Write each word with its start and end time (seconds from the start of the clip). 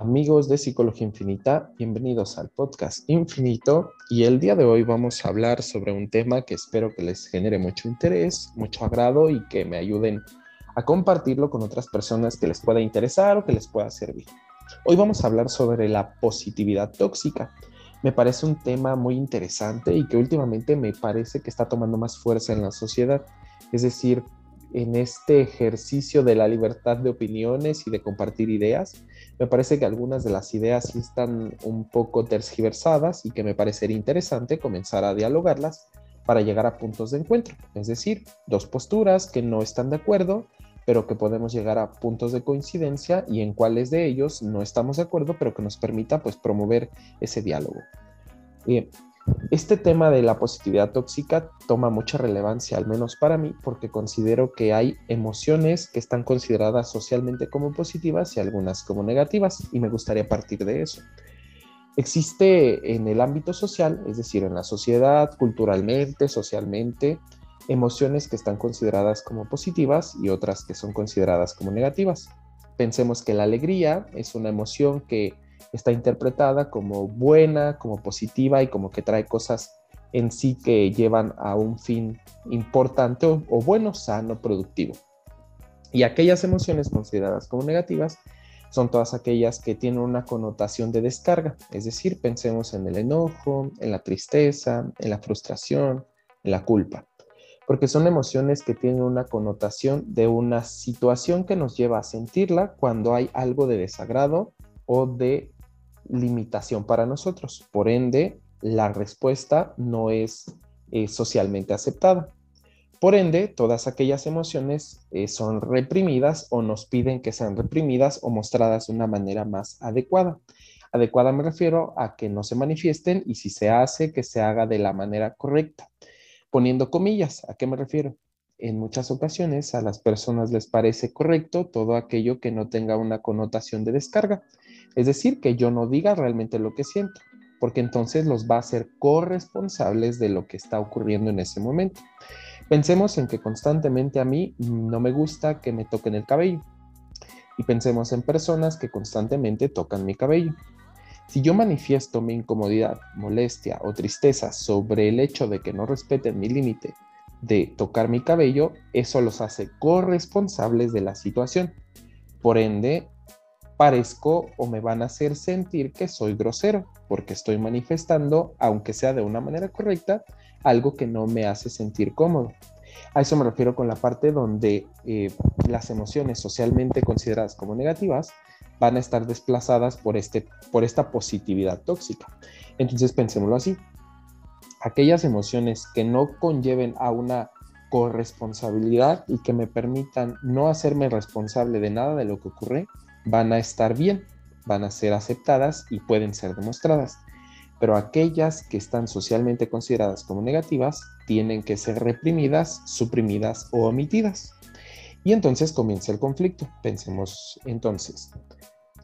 Amigos 0.00 0.48
de 0.48 0.58
Psicología 0.58 1.08
Infinita, 1.08 1.72
bienvenidos 1.76 2.38
al 2.38 2.50
podcast 2.50 3.02
Infinito 3.10 3.90
y 4.08 4.22
el 4.22 4.38
día 4.38 4.54
de 4.54 4.64
hoy 4.64 4.84
vamos 4.84 5.24
a 5.24 5.28
hablar 5.28 5.60
sobre 5.60 5.90
un 5.90 6.08
tema 6.08 6.42
que 6.42 6.54
espero 6.54 6.94
que 6.94 7.02
les 7.02 7.26
genere 7.26 7.58
mucho 7.58 7.88
interés, 7.88 8.52
mucho 8.54 8.84
agrado 8.84 9.28
y 9.28 9.44
que 9.48 9.64
me 9.64 9.76
ayuden 9.76 10.22
a 10.76 10.84
compartirlo 10.84 11.50
con 11.50 11.62
otras 11.62 11.88
personas 11.88 12.36
que 12.36 12.46
les 12.46 12.60
pueda 12.60 12.80
interesar 12.80 13.38
o 13.38 13.44
que 13.44 13.52
les 13.52 13.66
pueda 13.66 13.90
servir. 13.90 14.26
Hoy 14.84 14.94
vamos 14.94 15.24
a 15.24 15.26
hablar 15.26 15.48
sobre 15.48 15.88
la 15.88 16.14
positividad 16.20 16.92
tóxica. 16.92 17.50
Me 18.04 18.12
parece 18.12 18.46
un 18.46 18.62
tema 18.62 18.94
muy 18.94 19.16
interesante 19.16 19.92
y 19.92 20.06
que 20.06 20.16
últimamente 20.16 20.76
me 20.76 20.92
parece 20.92 21.40
que 21.40 21.50
está 21.50 21.68
tomando 21.68 21.98
más 21.98 22.18
fuerza 22.18 22.52
en 22.52 22.62
la 22.62 22.70
sociedad. 22.70 23.26
Es 23.72 23.82
decir, 23.82 24.22
en 24.72 24.96
este 24.96 25.40
ejercicio 25.40 26.22
de 26.22 26.34
la 26.34 26.46
libertad 26.46 26.98
de 26.98 27.10
opiniones 27.10 27.86
y 27.86 27.90
de 27.90 28.02
compartir 28.02 28.50
ideas, 28.50 29.02
me 29.38 29.46
parece 29.46 29.78
que 29.78 29.84
algunas 29.84 30.24
de 30.24 30.30
las 30.30 30.52
ideas 30.54 30.88
sí 30.92 30.98
están 30.98 31.56
un 31.62 31.88
poco 31.88 32.24
tergiversadas 32.24 33.24
y 33.24 33.30
que 33.30 33.44
me 33.44 33.54
parecería 33.54 33.96
interesante 33.96 34.58
comenzar 34.58 35.04
a 35.04 35.14
dialogarlas 35.14 35.86
para 36.26 36.40
llegar 36.40 36.66
a 36.66 36.76
puntos 36.76 37.12
de 37.12 37.18
encuentro, 37.18 37.54
es 37.74 37.86
decir, 37.86 38.24
dos 38.46 38.66
posturas 38.66 39.26
que 39.30 39.40
no 39.40 39.62
están 39.62 39.88
de 39.88 39.96
acuerdo, 39.96 40.46
pero 40.84 41.06
que 41.06 41.14
podemos 41.14 41.52
llegar 41.52 41.78
a 41.78 41.92
puntos 41.92 42.32
de 42.32 42.42
coincidencia 42.42 43.24
y 43.28 43.40
en 43.40 43.54
cuáles 43.54 43.90
de 43.90 44.06
ellos 44.06 44.42
no 44.42 44.60
estamos 44.60 44.96
de 44.96 45.04
acuerdo, 45.04 45.36
pero 45.38 45.54
que 45.54 45.62
nos 45.62 45.76
permita 45.76 46.22
pues 46.22 46.36
promover 46.36 46.90
ese 47.20 47.40
diálogo. 47.42 47.80
Bien, 48.66 48.90
este 49.50 49.78
tema 49.78 50.10
de 50.10 50.22
la 50.22 50.38
positividad 50.38 50.92
tóxica 50.92 51.50
toma 51.66 51.88
mucha 51.88 52.18
relevancia, 52.18 52.76
al 52.76 52.86
menos 52.86 53.16
para 53.16 53.38
mí, 53.38 53.54
porque 53.62 53.88
considero 53.88 54.52
que 54.52 54.74
hay 54.74 54.96
emociones 55.08 55.88
que 55.88 55.98
están 55.98 56.22
consideradas 56.22 56.90
socialmente 56.90 57.48
como 57.48 57.72
positivas 57.72 58.36
y 58.36 58.40
algunas 58.40 58.82
como 58.82 59.02
negativas, 59.02 59.68
y 59.72 59.80
me 59.80 59.88
gustaría 59.88 60.28
partir 60.28 60.64
de 60.66 60.82
eso. 60.82 61.00
Existe 61.96 62.94
en 62.94 63.08
el 63.08 63.22
ámbito 63.22 63.54
social, 63.54 64.04
es 64.06 64.18
decir, 64.18 64.44
en 64.44 64.54
la 64.54 64.64
sociedad, 64.64 65.36
culturalmente, 65.38 66.28
socialmente, 66.28 67.18
emociones 67.68 68.28
que 68.28 68.36
están 68.36 68.56
consideradas 68.56 69.22
como 69.22 69.48
positivas 69.48 70.14
y 70.22 70.28
otras 70.28 70.64
que 70.64 70.74
son 70.74 70.92
consideradas 70.92 71.54
como 71.54 71.70
negativas. 71.70 72.28
Pensemos 72.76 73.22
que 73.22 73.34
la 73.34 73.44
alegría 73.44 74.06
es 74.14 74.34
una 74.34 74.50
emoción 74.50 75.00
que 75.00 75.34
está 75.72 75.92
interpretada 75.92 76.70
como 76.70 77.08
buena, 77.08 77.78
como 77.78 78.02
positiva 78.02 78.62
y 78.62 78.68
como 78.68 78.90
que 78.90 79.02
trae 79.02 79.26
cosas 79.26 79.78
en 80.12 80.30
sí 80.30 80.56
que 80.56 80.90
llevan 80.90 81.34
a 81.38 81.54
un 81.54 81.78
fin 81.78 82.18
importante 82.50 83.26
o, 83.26 83.62
bueno, 83.62 83.94
sano, 83.94 84.40
productivo. 84.40 84.94
Y 85.92 86.02
aquellas 86.02 86.44
emociones 86.44 86.90
consideradas 86.90 87.48
como 87.48 87.62
negativas 87.62 88.18
son 88.70 88.90
todas 88.90 89.14
aquellas 89.14 89.60
que 89.60 89.74
tienen 89.74 90.00
una 90.00 90.24
connotación 90.24 90.92
de 90.92 91.00
descarga, 91.00 91.56
es 91.70 91.84
decir, 91.84 92.20
pensemos 92.20 92.74
en 92.74 92.86
el 92.86 92.98
enojo, 92.98 93.70
en 93.80 93.90
la 93.90 94.00
tristeza, 94.00 94.90
en 94.98 95.10
la 95.10 95.18
frustración, 95.18 96.04
en 96.42 96.50
la 96.50 96.64
culpa, 96.64 97.06
porque 97.66 97.88
son 97.88 98.06
emociones 98.06 98.62
que 98.62 98.74
tienen 98.74 99.02
una 99.02 99.24
connotación 99.24 100.12
de 100.12 100.26
una 100.26 100.64
situación 100.64 101.44
que 101.44 101.56
nos 101.56 101.78
lleva 101.78 101.98
a 101.98 102.02
sentirla 102.02 102.74
cuando 102.74 103.14
hay 103.14 103.30
algo 103.32 103.66
de 103.66 103.78
desagrado 103.78 104.52
o 104.88 105.06
de 105.06 105.52
limitación 106.08 106.84
para 106.84 107.04
nosotros. 107.04 107.68
Por 107.70 107.88
ende, 107.88 108.40
la 108.62 108.88
respuesta 108.88 109.74
no 109.76 110.10
es 110.10 110.56
eh, 110.90 111.06
socialmente 111.08 111.74
aceptada. 111.74 112.32
Por 113.00 113.14
ende, 113.14 113.46
todas 113.46 113.86
aquellas 113.86 114.26
emociones 114.26 115.06
eh, 115.12 115.28
son 115.28 115.60
reprimidas 115.60 116.48
o 116.50 116.62
nos 116.62 116.86
piden 116.86 117.20
que 117.20 117.32
sean 117.32 117.56
reprimidas 117.56 118.20
o 118.22 118.30
mostradas 118.30 118.86
de 118.86 118.94
una 118.94 119.06
manera 119.06 119.44
más 119.44 119.80
adecuada. 119.80 120.38
Adecuada 120.90 121.32
me 121.32 121.42
refiero 121.42 121.92
a 121.98 122.16
que 122.16 122.30
no 122.30 122.42
se 122.42 122.56
manifiesten 122.56 123.22
y 123.26 123.34
si 123.34 123.50
se 123.50 123.68
hace, 123.68 124.12
que 124.12 124.22
se 124.22 124.40
haga 124.40 124.66
de 124.66 124.78
la 124.78 124.94
manera 124.94 125.34
correcta. 125.34 125.90
Poniendo 126.50 126.90
comillas, 126.90 127.46
¿a 127.48 127.54
qué 127.54 127.66
me 127.66 127.76
refiero? 127.76 128.16
En 128.56 128.78
muchas 128.78 129.10
ocasiones 129.10 129.74
a 129.74 129.82
las 129.82 130.00
personas 130.00 130.50
les 130.50 130.66
parece 130.66 131.12
correcto 131.12 131.66
todo 131.66 131.94
aquello 131.94 132.40
que 132.40 132.50
no 132.50 132.68
tenga 132.68 132.96
una 132.96 133.20
connotación 133.20 133.84
de 133.84 133.92
descarga. 133.92 134.42
Es 134.94 135.06
decir, 135.06 135.40
que 135.40 135.56
yo 135.56 135.70
no 135.70 135.86
diga 135.86 136.14
realmente 136.14 136.58
lo 136.58 136.74
que 136.74 136.84
siento, 136.84 137.20
porque 137.60 137.80
entonces 137.80 138.26
los 138.26 138.48
va 138.48 138.56
a 138.56 138.60
hacer 138.60 138.88
corresponsables 138.98 140.18
de 140.18 140.28
lo 140.28 140.46
que 140.46 140.56
está 140.56 140.80
ocurriendo 140.80 141.30
en 141.30 141.40
ese 141.40 141.60
momento. 141.60 142.00
Pensemos 142.68 143.16
en 143.18 143.26
que 143.26 143.40
constantemente 143.40 144.20
a 144.20 144.24
mí 144.24 144.54
no 144.58 145.00
me 145.00 145.10
gusta 145.10 145.60
que 145.60 145.72
me 145.72 145.84
toquen 145.84 146.14
el 146.14 146.26
cabello. 146.26 146.62
Y 147.56 147.64
pensemos 147.64 148.12
en 148.12 148.22
personas 148.22 148.76
que 148.76 148.90
constantemente 148.90 149.68
tocan 149.68 150.04
mi 150.04 150.14
cabello. 150.14 150.54
Si 151.28 151.42
yo 151.42 151.54
manifiesto 151.54 152.20
mi 152.20 152.34
incomodidad, 152.34 153.00
molestia 153.16 153.78
o 153.82 153.92
tristeza 153.92 154.52
sobre 154.52 155.08
el 155.08 155.20
hecho 155.20 155.46
de 155.46 155.60
que 155.60 155.72
no 155.72 155.84
respeten 155.84 156.38
mi 156.38 156.48
límite 156.48 156.94
de 157.42 157.72
tocar 157.76 158.08
mi 158.08 158.20
cabello, 158.20 158.72
eso 158.92 159.20
los 159.20 159.40
hace 159.40 159.70
corresponsables 159.78 160.92
de 160.92 161.00
la 161.00 161.14
situación. 161.14 161.72
Por 162.40 162.58
ende, 162.58 163.08
parezco 163.78 164.50
o 164.56 164.66
me 164.66 164.80
van 164.80 165.00
a 165.00 165.06
hacer 165.06 165.36
sentir 165.36 165.92
que 165.92 166.08
soy 166.08 166.34
grosero, 166.34 166.86
porque 167.08 167.32
estoy 167.32 167.58
manifestando, 167.58 168.54
aunque 168.58 168.92
sea 168.92 169.14
de 169.14 169.22
una 169.22 169.40
manera 169.40 169.68
correcta, 169.68 170.24
algo 170.64 170.94
que 170.94 171.06
no 171.06 171.26
me 171.26 171.46
hace 171.46 171.70
sentir 171.70 172.12
cómodo. 172.12 172.52
A 173.14 173.20
eso 173.20 173.36
me 173.36 173.44
refiero 173.44 173.76
con 173.76 173.86
la 173.86 173.94
parte 173.94 174.32
donde 174.32 174.88
eh, 175.06 175.30
las 175.68 175.90
emociones 175.90 176.40
socialmente 176.40 177.02
consideradas 177.02 177.54
como 177.54 177.76
negativas 177.76 178.32
van 178.80 178.96
a 178.96 179.00
estar 179.00 179.26
desplazadas 179.26 179.96
por, 179.96 180.16
este, 180.16 180.46
por 180.72 180.82
esta 180.82 181.12
positividad 181.12 181.80
tóxica. 181.82 182.26
Entonces 182.78 183.12
pensémoslo 183.12 183.54
así. 183.54 183.76
Aquellas 184.82 185.22
emociones 185.22 185.86
que 185.94 186.02
no 186.02 186.30
conlleven 186.40 186.94
a 186.98 187.12
una 187.12 187.52
corresponsabilidad 187.90 189.24
y 189.28 189.40
que 189.42 189.52
me 189.52 189.68
permitan 189.68 190.34
no 190.42 190.68
hacerme 190.68 191.08
responsable 191.08 191.78
de 191.78 191.90
nada 191.90 192.16
de 192.16 192.24
lo 192.24 192.40
que 192.40 192.48
ocurre, 192.48 192.86
van 193.28 193.52
a 193.52 193.58
estar 193.58 193.96
bien, 193.96 194.24
van 194.66 194.84
a 194.84 194.90
ser 194.90 195.12
aceptadas 195.12 195.86
y 195.90 196.00
pueden 196.00 196.34
ser 196.34 196.54
demostradas. 196.54 197.18
Pero 197.80 197.96
aquellas 197.96 198.66
que 198.66 198.76
están 198.76 199.06
socialmente 199.06 199.68
consideradas 199.68 200.24
como 200.24 200.42
negativas 200.42 201.00
tienen 201.26 201.62
que 201.62 201.76
ser 201.76 202.00
reprimidas, 202.00 202.82
suprimidas 202.86 203.68
o 203.70 203.86
omitidas. 203.86 204.52
Y 205.24 205.32
entonces 205.32 205.72
comienza 205.72 206.10
el 206.10 206.18
conflicto. 206.18 206.68
Pensemos 206.82 207.60
entonces. 207.64 208.30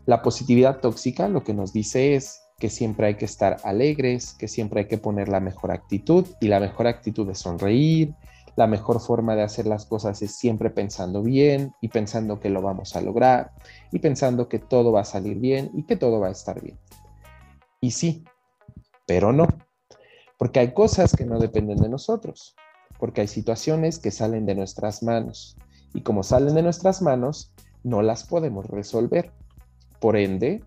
La 0.06 0.22
positividad 0.22 0.80
tóxica 0.80 1.28
lo 1.28 1.44
que 1.44 1.54
nos 1.54 1.72
dice 1.72 2.14
es 2.14 2.40
que 2.58 2.70
siempre 2.70 3.06
hay 3.06 3.14
que 3.16 3.24
estar 3.24 3.58
alegres, 3.64 4.34
que 4.34 4.48
siempre 4.48 4.80
hay 4.80 4.88
que 4.88 4.98
poner 4.98 5.28
la 5.28 5.40
mejor 5.40 5.70
actitud 5.70 6.26
y 6.40 6.48
la 6.48 6.60
mejor 6.60 6.86
actitud 6.86 7.28
es 7.30 7.38
sonreír, 7.38 8.14
la 8.56 8.66
mejor 8.66 9.00
forma 9.00 9.34
de 9.34 9.42
hacer 9.42 9.66
las 9.66 9.86
cosas 9.86 10.22
es 10.22 10.36
siempre 10.36 10.70
pensando 10.70 11.22
bien 11.22 11.72
y 11.80 11.88
pensando 11.88 12.38
que 12.38 12.50
lo 12.50 12.62
vamos 12.62 12.94
a 12.94 13.00
lograr 13.00 13.52
y 13.90 13.98
pensando 13.98 14.48
que 14.48 14.58
todo 14.58 14.92
va 14.92 15.00
a 15.00 15.04
salir 15.04 15.38
bien 15.38 15.70
y 15.74 15.84
que 15.84 15.96
todo 15.96 16.20
va 16.20 16.28
a 16.28 16.32
estar 16.32 16.60
bien. 16.60 16.78
Y 17.80 17.90
sí, 17.90 18.24
pero 19.06 19.32
no, 19.32 19.48
porque 20.38 20.60
hay 20.60 20.72
cosas 20.72 21.14
que 21.14 21.26
no 21.26 21.38
dependen 21.38 21.78
de 21.78 21.88
nosotros, 21.88 22.54
porque 22.98 23.22
hay 23.22 23.28
situaciones 23.28 23.98
que 23.98 24.10
salen 24.10 24.46
de 24.46 24.54
nuestras 24.54 25.02
manos 25.02 25.56
y 25.92 26.02
como 26.02 26.22
salen 26.22 26.54
de 26.54 26.62
nuestras 26.62 27.02
manos, 27.02 27.52
no 27.82 28.02
las 28.02 28.24
podemos 28.24 28.66
resolver. 28.66 29.32
Por 30.00 30.16
ende, 30.16 30.62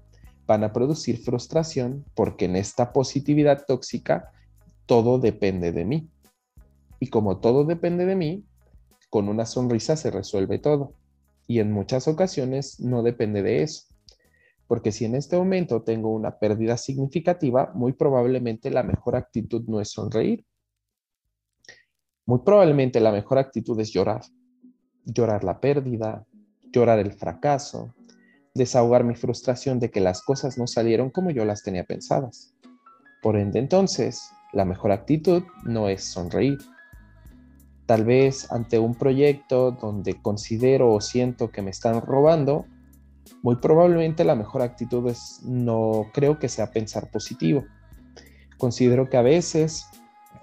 van 0.48 0.64
a 0.64 0.72
producir 0.72 1.22
frustración 1.22 2.06
porque 2.16 2.46
en 2.46 2.56
esta 2.56 2.94
positividad 2.94 3.66
tóxica 3.68 4.32
todo 4.86 5.20
depende 5.20 5.72
de 5.72 5.86
mí. 5.86 6.10
Y 7.00 7.08
como 7.08 7.40
todo 7.40 7.64
depende 7.64 8.06
de 8.06 8.16
mí, 8.16 8.46
con 9.10 9.30
una 9.30 9.46
sonrisa 9.46 9.96
se 9.96 10.12
resuelve 10.12 10.60
todo. 10.60 10.94
Y 11.48 11.60
en 11.60 11.72
muchas 11.72 12.08
ocasiones 12.08 12.80
no 12.80 13.04
depende 13.04 13.42
de 13.42 13.64
eso. 13.64 13.84
Porque 14.68 14.92
si 14.92 15.06
en 15.06 15.16
este 15.16 15.38
momento 15.38 15.84
tengo 15.84 16.14
una 16.14 16.40
pérdida 16.40 16.76
significativa, 16.76 17.72
muy 17.74 17.94
probablemente 17.94 18.70
la 18.70 18.84
mejor 18.84 19.16
actitud 19.16 19.64
no 19.68 19.80
es 19.80 19.90
sonreír. 19.90 20.46
Muy 22.26 22.40
probablemente 22.40 23.00
la 23.00 23.14
mejor 23.14 23.38
actitud 23.38 23.80
es 23.80 23.92
llorar. 23.92 24.22
Llorar 25.06 25.46
la 25.46 25.62
pérdida, 25.62 26.26
llorar 26.74 27.00
el 27.00 27.14
fracaso, 27.14 27.94
desahogar 28.54 29.06
mi 29.06 29.16
frustración 29.16 29.80
de 29.80 29.90
que 29.90 30.02
las 30.02 30.22
cosas 30.22 30.58
no 30.58 30.68
salieron 30.68 31.10
como 31.10 31.32
yo 31.32 31.46
las 31.46 31.64
tenía 31.64 31.86
pensadas. 31.86 32.54
Por 33.22 33.38
ende 33.38 33.60
entonces, 33.60 34.30
la 34.52 34.66
mejor 34.66 34.92
actitud 34.92 35.44
no 35.64 35.88
es 35.88 36.04
sonreír, 36.04 36.58
tal 37.88 38.04
vez 38.04 38.52
ante 38.52 38.78
un 38.78 38.94
proyecto 38.94 39.72
donde 39.72 40.22
considero 40.22 40.94
o 40.94 41.02
siento 41.02 41.52
que 41.52 41.64
me 41.64 41.72
están 41.72 42.02
robando, 42.02 42.66
muy 43.42 43.56
probablemente 43.56 44.24
la 44.24 44.36
mejor 44.36 44.62
actitud 44.62 45.08
es 45.10 45.42
no 45.44 46.08
creo 46.14 46.38
que 46.38 46.50
sea 46.50 46.72
pensar 46.72 47.10
positivo. 47.10 47.64
Considero 48.58 49.10
que 49.10 49.18
a 49.18 49.22
veces 49.22 49.86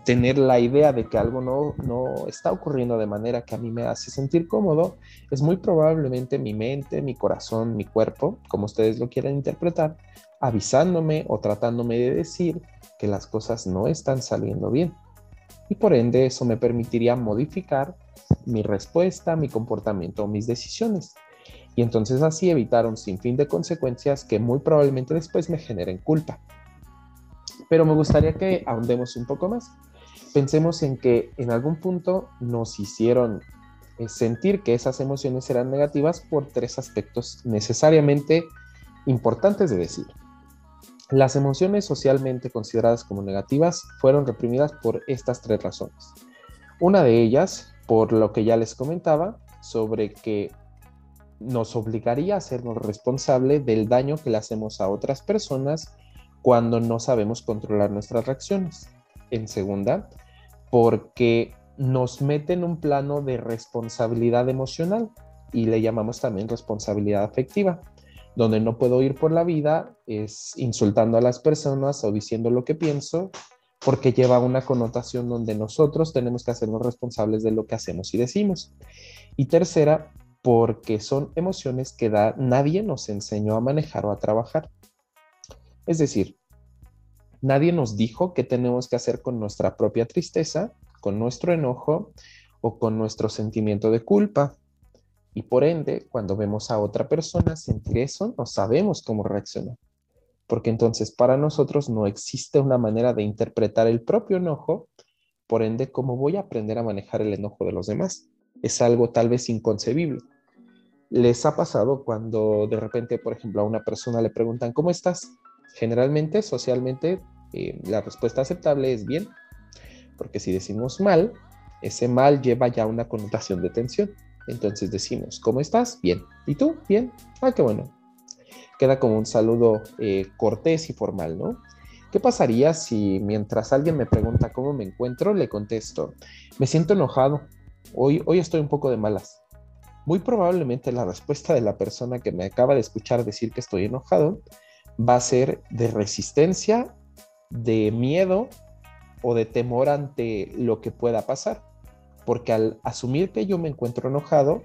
tener 0.04 0.38
la 0.38 0.58
idea 0.58 0.92
de 0.92 1.08
que 1.08 1.18
algo 1.18 1.40
no, 1.40 1.74
no 1.86 2.26
está 2.28 2.50
ocurriendo 2.50 2.98
de 2.98 3.06
manera 3.06 3.44
que 3.44 3.54
a 3.54 3.58
mí 3.58 3.70
me 3.70 3.84
hace 3.84 4.10
sentir 4.10 4.48
cómodo, 4.48 4.96
es 5.30 5.42
muy 5.42 5.56
probablemente 5.58 6.38
mi 6.38 6.54
mente, 6.54 7.02
mi 7.02 7.14
corazón, 7.14 7.76
mi 7.76 7.84
cuerpo, 7.84 8.38
como 8.48 8.66
ustedes 8.66 8.98
lo 8.98 9.08
quieran 9.08 9.34
interpretar, 9.34 9.96
avisándome 10.40 11.24
o 11.28 11.40
tratándome 11.40 11.98
de 11.98 12.14
decir 12.14 12.62
que 12.98 13.06
las 13.06 13.26
cosas 13.26 13.66
no 13.66 13.86
están 13.86 14.22
saliendo 14.22 14.70
bien. 14.70 14.94
Y 15.68 15.76
por 15.76 15.94
ende 15.94 16.26
eso 16.26 16.44
me 16.44 16.56
permitiría 16.56 17.16
modificar 17.16 17.96
mi 18.46 18.62
respuesta, 18.62 19.36
mi 19.36 19.48
comportamiento 19.48 20.24
o 20.24 20.28
mis 20.28 20.46
decisiones. 20.46 21.14
Y 21.76 21.82
entonces 21.82 22.22
así 22.22 22.50
evitar 22.50 22.86
un 22.86 22.96
sinfín 22.96 23.36
de 23.36 23.48
consecuencias 23.48 24.24
que 24.24 24.38
muy 24.38 24.60
probablemente 24.60 25.14
después 25.14 25.50
me 25.50 25.58
generen 25.58 25.98
culpa. 25.98 26.38
Pero 27.68 27.84
me 27.84 27.94
gustaría 27.94 28.34
que 28.34 28.62
ahondemos 28.66 29.16
un 29.16 29.26
poco 29.26 29.48
más. 29.48 29.70
Pensemos 30.32 30.82
en 30.82 30.98
que 30.98 31.32
en 31.36 31.50
algún 31.50 31.80
punto 31.80 32.28
nos 32.40 32.78
hicieron 32.78 33.40
eh, 33.98 34.08
sentir 34.08 34.62
que 34.62 34.74
esas 34.74 35.00
emociones 35.00 35.48
eran 35.50 35.70
negativas 35.70 36.20
por 36.20 36.48
tres 36.48 36.78
aspectos 36.78 37.40
necesariamente 37.44 38.44
importantes 39.06 39.70
de 39.70 39.76
decir. 39.76 40.06
Las 41.10 41.36
emociones 41.36 41.84
socialmente 41.84 42.50
consideradas 42.50 43.04
como 43.04 43.22
negativas 43.22 43.82
fueron 44.00 44.26
reprimidas 44.26 44.72
por 44.82 45.02
estas 45.06 45.42
tres 45.42 45.62
razones. 45.62 46.12
Una 46.80 47.02
de 47.02 47.20
ellas, 47.20 47.74
por 47.86 48.12
lo 48.12 48.32
que 48.32 48.44
ya 48.44 48.56
les 48.56 48.74
comentaba, 48.74 49.38
sobre 49.60 50.12
que 50.12 50.50
nos 51.40 51.76
obligaría 51.76 52.34
a 52.34 52.38
hacernos 52.38 52.78
responsable 52.78 53.60
del 53.60 53.88
daño 53.88 54.16
que 54.16 54.30
le 54.30 54.38
hacemos 54.38 54.80
a 54.80 54.88
otras 54.88 55.22
personas 55.22 55.94
cuando 56.42 56.80
no 56.80 56.98
sabemos 57.00 57.42
controlar 57.42 57.90
nuestras 57.90 58.26
reacciones. 58.26 58.88
En 59.30 59.48
segunda, 59.48 60.08
porque 60.70 61.54
nos 61.76 62.22
mete 62.22 62.52
en 62.52 62.64
un 62.64 62.80
plano 62.80 63.20
de 63.20 63.36
responsabilidad 63.36 64.48
emocional 64.48 65.10
y 65.52 65.66
le 65.66 65.80
llamamos 65.80 66.20
también 66.20 66.48
responsabilidad 66.48 67.24
afectiva, 67.24 67.80
donde 68.36 68.60
no 68.60 68.78
puedo 68.78 69.02
ir 69.02 69.14
por 69.14 69.32
la 69.32 69.44
vida 69.44 69.96
es 70.06 70.52
insultando 70.56 71.18
a 71.18 71.20
las 71.20 71.38
personas 71.38 72.02
o 72.04 72.12
diciendo 72.12 72.50
lo 72.50 72.64
que 72.64 72.74
pienso, 72.74 73.30
porque 73.84 74.12
lleva 74.12 74.38
una 74.38 74.64
connotación 74.64 75.28
donde 75.28 75.54
nosotros 75.54 76.12
tenemos 76.12 76.44
que 76.44 76.50
hacernos 76.50 76.82
responsables 76.82 77.42
de 77.42 77.50
lo 77.50 77.66
que 77.66 77.74
hacemos 77.74 78.14
y 78.14 78.18
decimos. 78.18 78.74
Y 79.36 79.46
tercera, 79.46 80.12
porque 80.42 81.00
son 81.00 81.32
emociones 81.36 81.92
que 81.92 82.10
nadie 82.10 82.82
nos 82.82 83.08
enseñó 83.08 83.56
a 83.56 83.60
manejar 83.60 84.06
o 84.06 84.10
a 84.10 84.18
trabajar. 84.18 84.70
Es 85.86 85.98
decir, 85.98 86.38
nadie 87.40 87.72
nos 87.72 87.96
dijo 87.96 88.34
qué 88.34 88.42
tenemos 88.42 88.88
que 88.88 88.96
hacer 88.96 89.22
con 89.22 89.38
nuestra 89.38 89.76
propia 89.76 90.06
tristeza, 90.06 90.72
con 91.00 91.18
nuestro 91.18 91.52
enojo 91.52 92.12
o 92.62 92.78
con 92.78 92.98
nuestro 92.98 93.28
sentimiento 93.28 93.90
de 93.90 94.02
culpa. 94.02 94.56
Y 95.34 95.42
por 95.42 95.64
ende, 95.64 96.06
cuando 96.08 96.36
vemos 96.36 96.70
a 96.70 96.78
otra 96.78 97.08
persona 97.08 97.56
sentir 97.56 97.98
eso, 97.98 98.34
no 98.38 98.46
sabemos 98.46 99.02
cómo 99.02 99.24
reaccionar. 99.24 99.76
Porque 100.46 100.70
entonces 100.70 101.10
para 101.10 101.36
nosotros 101.36 101.90
no 101.90 102.06
existe 102.06 102.60
una 102.60 102.78
manera 102.78 103.12
de 103.12 103.24
interpretar 103.24 103.88
el 103.88 104.02
propio 104.02 104.36
enojo. 104.36 104.88
Por 105.46 105.62
ende, 105.62 105.90
¿cómo 105.90 106.16
voy 106.16 106.36
a 106.36 106.40
aprender 106.40 106.78
a 106.78 106.84
manejar 106.84 107.20
el 107.20 107.34
enojo 107.34 107.64
de 107.64 107.72
los 107.72 107.88
demás? 107.88 108.28
Es 108.62 108.80
algo 108.80 109.10
tal 109.10 109.28
vez 109.28 109.48
inconcebible. 109.48 110.20
¿Les 111.10 111.44
ha 111.44 111.56
pasado 111.56 112.04
cuando 112.04 112.66
de 112.68 112.78
repente, 112.78 113.18
por 113.18 113.32
ejemplo, 113.32 113.60
a 113.60 113.64
una 113.64 113.82
persona 113.82 114.22
le 114.22 114.30
preguntan, 114.30 114.72
¿cómo 114.72 114.90
estás? 114.90 115.32
Generalmente, 115.74 116.42
socialmente, 116.42 117.20
eh, 117.52 117.80
la 117.84 118.00
respuesta 118.00 118.42
aceptable 118.42 118.92
es 118.92 119.04
bien, 119.04 119.28
porque 120.16 120.40
si 120.40 120.52
decimos 120.52 121.00
mal, 121.00 121.32
ese 121.82 122.08
mal 122.08 122.40
lleva 122.40 122.68
ya 122.68 122.86
una 122.86 123.08
connotación 123.08 123.60
de 123.62 123.70
tensión. 123.70 124.10
Entonces 124.46 124.90
decimos, 124.90 125.40
¿cómo 125.40 125.60
estás? 125.60 126.00
Bien. 126.02 126.22
¿Y 126.46 126.54
tú? 126.54 126.76
Bien. 126.88 127.12
Ah, 127.40 127.52
qué 127.52 127.62
bueno. 127.62 127.84
Queda 128.78 128.98
como 128.98 129.18
un 129.18 129.26
saludo 129.26 129.82
eh, 129.98 130.26
cortés 130.36 130.90
y 130.90 130.92
formal, 130.92 131.38
¿no? 131.38 131.58
¿Qué 132.10 132.20
pasaría 132.20 132.74
si 132.74 133.18
mientras 133.20 133.72
alguien 133.72 133.96
me 133.96 134.06
pregunta 134.06 134.52
cómo 134.52 134.72
me 134.72 134.84
encuentro, 134.84 135.34
le 135.34 135.48
contesto, 135.48 136.14
me 136.58 136.66
siento 136.66 136.92
enojado, 136.92 137.42
hoy, 137.92 138.22
hoy 138.26 138.38
estoy 138.38 138.60
un 138.60 138.68
poco 138.68 138.90
de 138.90 138.96
malas? 138.96 139.42
Muy 140.06 140.20
probablemente 140.20 140.92
la 140.92 141.04
respuesta 141.04 141.54
de 141.54 141.60
la 141.60 141.76
persona 141.76 142.18
que 142.18 142.30
me 142.30 142.44
acaba 142.44 142.74
de 142.74 142.80
escuchar 142.80 143.24
decir 143.24 143.50
que 143.50 143.60
estoy 143.60 143.86
enojado 143.86 144.42
va 144.98 145.16
a 145.16 145.20
ser 145.20 145.62
de 145.70 145.88
resistencia, 145.88 146.94
de 147.50 147.90
miedo 147.90 148.48
o 149.22 149.34
de 149.34 149.46
temor 149.46 149.88
ante 149.88 150.52
lo 150.56 150.80
que 150.80 150.90
pueda 150.90 151.22
pasar. 151.22 151.62
Porque 152.24 152.52
al 152.52 152.78
asumir 152.82 153.30
que 153.30 153.46
yo 153.46 153.58
me 153.58 153.68
encuentro 153.68 154.08
enojado, 154.08 154.62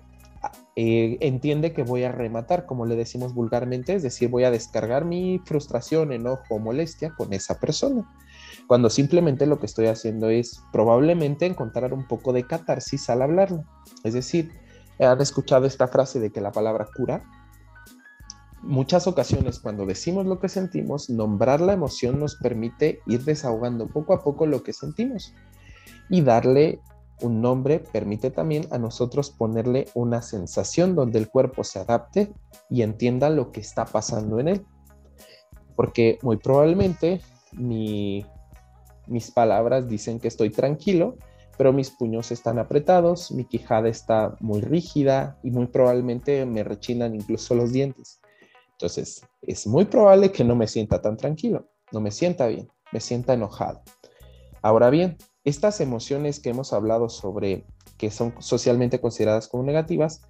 eh, 0.76 1.18
entiende 1.20 1.74
que 1.74 1.84
voy 1.84 2.04
a 2.04 2.12
rematar, 2.12 2.66
como 2.66 2.86
le 2.86 2.96
decimos 2.96 3.34
vulgarmente, 3.34 3.94
es 3.96 4.04
decir, 4.04 4.30
voy 4.30 4.46
a 4.46 4.52
descargar 4.52 5.04
mi 5.04 5.42
frustración, 5.44 6.14
enojo 6.14 6.56
o 6.56 6.60
molestia 6.60 7.14
con 7.18 7.34
esa 7.34 7.60
persona. 7.60 8.10
Cuando 8.68 8.90
simplemente 8.90 9.46
lo 9.46 9.60
que 9.60 9.66
estoy 9.66 9.88
haciendo 9.88 10.30
es 10.30 10.64
probablemente 10.72 11.46
encontrar 11.46 11.94
un 11.94 12.08
poco 12.08 12.32
de 12.32 12.46
catarsis 12.46 13.10
al 13.10 13.24
hablarlo. 13.24 13.66
Es 14.04 14.14
decir, 14.14 14.52
han 15.00 15.20
escuchado 15.22 15.66
esta 15.66 15.88
frase 15.88 16.20
de 16.20 16.32
que 16.32 16.40
la 16.40 16.52
palabra 16.52 16.88
cura. 16.96 17.24
Muchas 18.62 19.08
ocasiones 19.08 19.60
cuando 19.60 19.86
decimos 19.86 20.26
lo 20.26 20.40
que 20.40 20.50
sentimos, 20.50 21.10
nombrar 21.10 21.62
la 21.62 21.74
emoción 21.74 22.20
nos 22.20 22.36
permite 22.36 23.02
ir 23.08 23.24
desahogando 23.24 23.88
poco 23.88 24.14
a 24.14 24.24
poco 24.24 24.46
lo 24.46 24.64
que 24.64 24.74
sentimos. 24.74 25.34
Y 26.10 26.22
darle 26.22 26.80
un 27.22 27.42
nombre 27.42 27.80
permite 27.80 28.32
también 28.32 28.66
a 28.72 28.78
nosotros 28.78 29.32
ponerle 29.32 29.88
una 29.94 30.22
sensación 30.22 30.96
donde 30.96 31.20
el 31.20 31.30
cuerpo 31.30 31.64
se 31.64 31.80
adapte 31.80 32.34
y 32.70 32.82
entienda 32.82 33.30
lo 33.30 33.52
que 33.52 33.60
está 33.62 33.86
pasando 33.86 34.40
en 34.40 34.48
él. 34.48 34.66
Porque 35.76 36.20
muy 36.22 36.38
probablemente 36.38 37.22
mis 37.52 38.26
palabras 39.34 39.88
dicen 39.88 40.20
que 40.20 40.28
estoy 40.28 40.50
tranquilo, 40.50 41.16
pero 41.58 41.74
mis 41.74 41.90
puños 41.90 42.32
están 42.32 42.58
apretados, 42.58 43.32
mi 43.32 43.44
quijada 43.44 43.90
está 43.90 44.36
muy 44.40 44.62
rígida 44.62 45.38
y 45.44 45.52
muy 45.52 45.68
probablemente 45.68 46.46
me 46.46 46.64
rechinan 46.64 47.16
incluso 47.16 47.54
los 47.54 47.74
dientes. 47.74 48.22
Entonces, 48.72 49.22
es 49.42 49.68
muy 49.68 49.86
probable 49.86 50.32
que 50.32 50.46
no 50.46 50.56
me 50.56 50.68
sienta 50.68 51.02
tan 51.02 51.18
tranquilo, 51.18 51.68
no 51.92 52.00
me 52.00 52.12
sienta 52.12 52.48
bien, 52.48 52.70
me 52.94 53.02
sienta 53.02 53.34
enojado. 53.34 53.82
Ahora 54.62 54.90
bien, 54.90 55.18
estas 55.50 55.82
emociones 55.82 56.40
que 56.40 56.50
hemos 56.50 56.74
hablado 56.74 57.10
sobre 57.10 57.66
que 57.98 58.12
son 58.12 58.34
socialmente 58.40 59.02
consideradas 59.02 59.48
como 59.48 59.64
negativas, 59.64 60.22